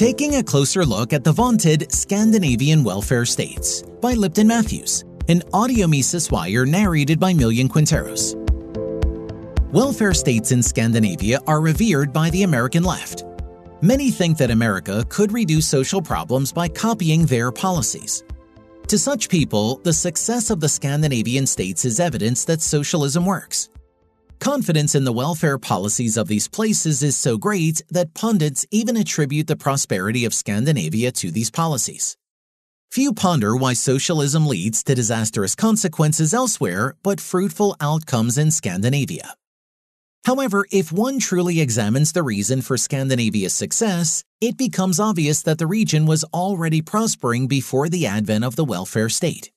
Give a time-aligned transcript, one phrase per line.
[0.00, 5.86] Taking a closer look at the vaunted Scandinavian welfare states by Lipton Matthews, an audio
[5.86, 8.34] Mises Wire narrated by Millian Quinteros.
[9.72, 13.24] Welfare states in Scandinavia are revered by the American left.
[13.82, 18.24] Many think that America could reduce social problems by copying their policies.
[18.86, 23.68] To such people, the success of the Scandinavian states is evidence that socialism works.
[24.40, 29.46] Confidence in the welfare policies of these places is so great that pundits even attribute
[29.46, 32.16] the prosperity of Scandinavia to these policies.
[32.90, 39.34] Few ponder why socialism leads to disastrous consequences elsewhere but fruitful outcomes in Scandinavia.
[40.24, 45.66] However, if one truly examines the reason for Scandinavia's success, it becomes obvious that the
[45.66, 49.50] region was already prospering before the advent of the welfare state.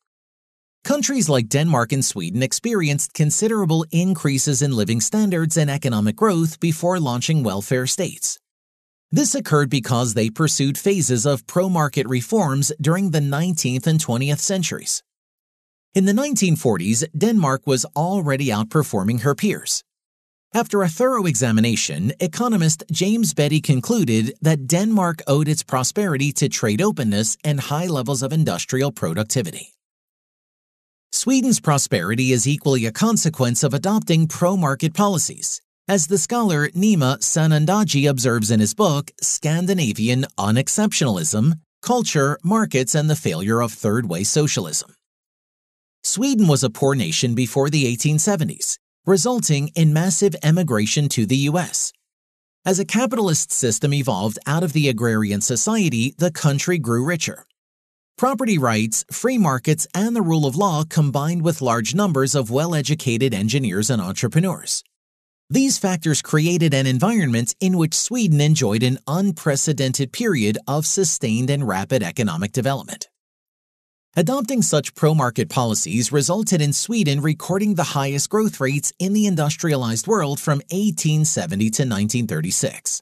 [0.83, 6.99] Countries like Denmark and Sweden experienced considerable increases in living standards and economic growth before
[6.99, 8.37] launching welfare states.
[9.09, 14.39] This occurred because they pursued phases of pro market reforms during the 19th and 20th
[14.39, 15.01] centuries.
[15.93, 19.85] In the 1940s, Denmark was already outperforming her peers.
[20.53, 26.81] After a thorough examination, economist James Bettey concluded that Denmark owed its prosperity to trade
[26.81, 29.73] openness and high levels of industrial productivity.
[31.13, 37.19] Sweden's prosperity is equally a consequence of adopting pro market policies, as the scholar Nima
[37.19, 44.23] Sanandaji observes in his book Scandinavian Unexceptionalism Culture, Markets, and the Failure of Third Way
[44.23, 44.95] Socialism.
[46.03, 51.93] Sweden was a poor nation before the 1870s resulting in massive emigration to the U.S.
[52.65, 57.45] As a capitalist system evolved out of the agrarian society, the country grew richer.
[58.17, 62.75] Property rights, free markets, and the rule of law combined with large numbers of well
[62.75, 64.83] educated engineers and entrepreneurs.
[65.49, 71.67] These factors created an environment in which Sweden enjoyed an unprecedented period of sustained and
[71.67, 73.09] rapid economic development.
[74.15, 79.25] Adopting such pro market policies resulted in Sweden recording the highest growth rates in the
[79.25, 83.01] industrialized world from 1870 to 1936.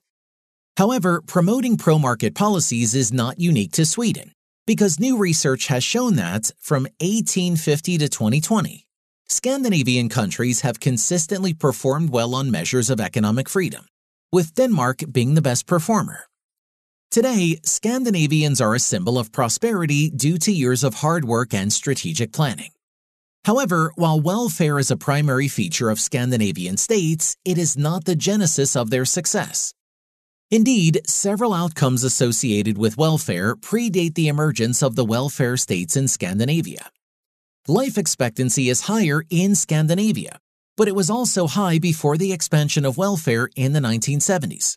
[0.77, 4.31] However, promoting pro market policies is not unique to Sweden,
[4.71, 8.87] because new research has shown that, from 1850 to 2020,
[9.27, 13.85] Scandinavian countries have consistently performed well on measures of economic freedom,
[14.31, 16.21] with Denmark being the best performer.
[17.09, 22.31] Today, Scandinavians are a symbol of prosperity due to years of hard work and strategic
[22.31, 22.71] planning.
[23.43, 28.77] However, while welfare is a primary feature of Scandinavian states, it is not the genesis
[28.77, 29.73] of their success.
[30.53, 36.91] Indeed, several outcomes associated with welfare predate the emergence of the welfare states in Scandinavia.
[37.69, 40.39] Life expectancy is higher in Scandinavia,
[40.75, 44.75] but it was also high before the expansion of welfare in the 1970s.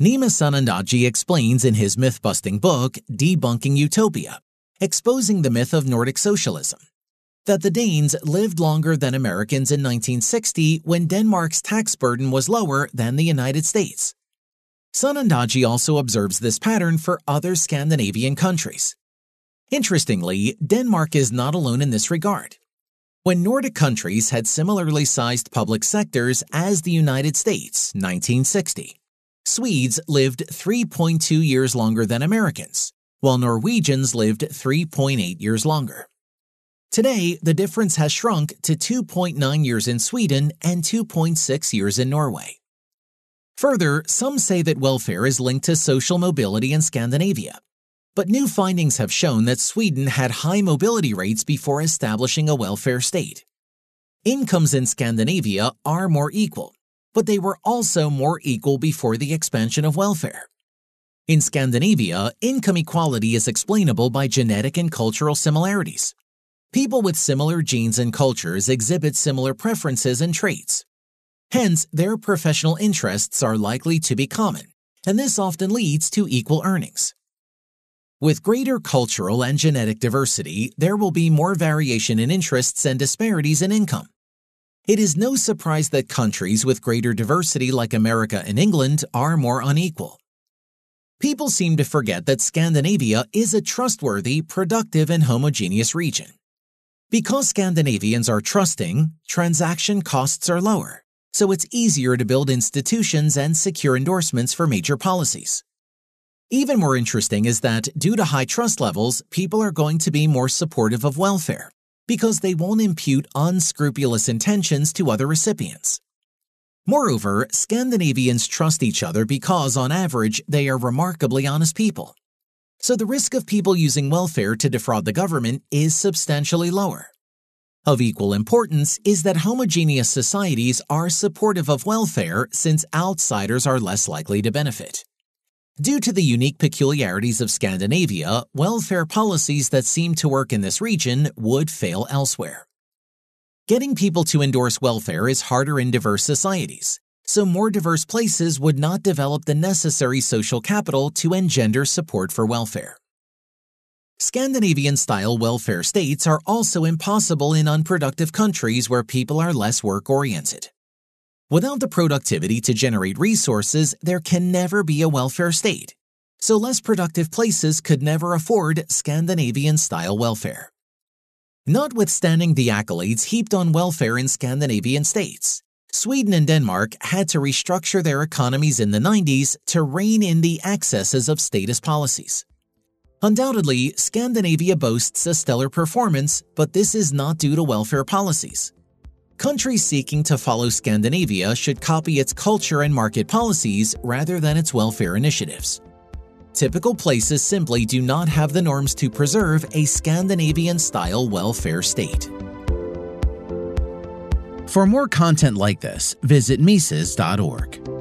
[0.00, 4.40] Nima Sanandaji explains in his myth-busting book, Debunking Utopia,
[4.80, 6.80] exposing the myth of Nordic socialism,
[7.46, 12.88] that the Danes lived longer than Americans in 1960 when Denmark's tax burden was lower
[12.92, 14.16] than the United States.
[14.94, 18.96] Sanandaji also observes this pattern for other Scandinavian countries.
[19.70, 22.56] Interestingly, Denmark is not alone in this regard.
[23.22, 28.98] When Nordic countries had similarly sized public sectors as the United States, 1960,
[29.44, 36.06] Swedes lived 3.2 years longer than Americans, while Norwegians lived 3.8 years longer.
[36.90, 42.57] Today, the difference has shrunk to 2.9 years in Sweden and 2.6 years in Norway.
[43.58, 47.58] Further, some say that welfare is linked to social mobility in Scandinavia.
[48.14, 53.00] But new findings have shown that Sweden had high mobility rates before establishing a welfare
[53.00, 53.44] state.
[54.24, 56.76] Incomes in Scandinavia are more equal,
[57.14, 60.48] but they were also more equal before the expansion of welfare.
[61.26, 66.14] In Scandinavia, income equality is explainable by genetic and cultural similarities.
[66.72, 70.84] People with similar genes and cultures exhibit similar preferences and traits.
[71.50, 74.66] Hence, their professional interests are likely to be common,
[75.06, 77.14] and this often leads to equal earnings.
[78.20, 83.62] With greater cultural and genetic diversity, there will be more variation in interests and disparities
[83.62, 84.08] in income.
[84.86, 89.62] It is no surprise that countries with greater diversity like America and England are more
[89.62, 90.18] unequal.
[91.20, 96.32] People seem to forget that Scandinavia is a trustworthy, productive, and homogeneous region.
[97.10, 103.56] Because Scandinavians are trusting, transaction costs are lower, so it's easier to build institutions and
[103.56, 105.64] secure endorsements for major policies.
[106.50, 110.26] Even more interesting is that due to high trust levels, people are going to be
[110.26, 111.70] more supportive of welfare
[112.06, 116.00] because they won't impute unscrupulous intentions to other recipients.
[116.86, 122.14] Moreover, Scandinavians trust each other because, on average, they are remarkably honest people.
[122.80, 127.10] So the risk of people using welfare to defraud the government is substantially lower.
[127.88, 134.08] Of equal importance is that homogeneous societies are supportive of welfare since outsiders are less
[134.08, 135.06] likely to benefit.
[135.80, 140.82] Due to the unique peculiarities of Scandinavia, welfare policies that seem to work in this
[140.82, 142.66] region would fail elsewhere.
[143.68, 148.78] Getting people to endorse welfare is harder in diverse societies, so more diverse places would
[148.78, 152.98] not develop the necessary social capital to engender support for welfare.
[154.20, 160.10] Scandinavian style welfare states are also impossible in unproductive countries where people are less work
[160.10, 160.70] oriented.
[161.50, 165.94] Without the productivity to generate resources, there can never be a welfare state,
[166.40, 170.72] so less productive places could never afford Scandinavian style welfare.
[171.64, 175.62] Notwithstanding the accolades heaped on welfare in Scandinavian states,
[175.92, 180.60] Sweden and Denmark had to restructure their economies in the 90s to rein in the
[180.64, 182.44] excesses of status policies.
[183.20, 188.72] Undoubtedly, Scandinavia boasts a stellar performance, but this is not due to welfare policies.
[189.38, 194.72] Countries seeking to follow Scandinavia should copy its culture and market policies rather than its
[194.72, 195.80] welfare initiatives.
[196.52, 202.30] Typical places simply do not have the norms to preserve a Scandinavian style welfare state.
[204.68, 207.97] For more content like this, visit Mises.org.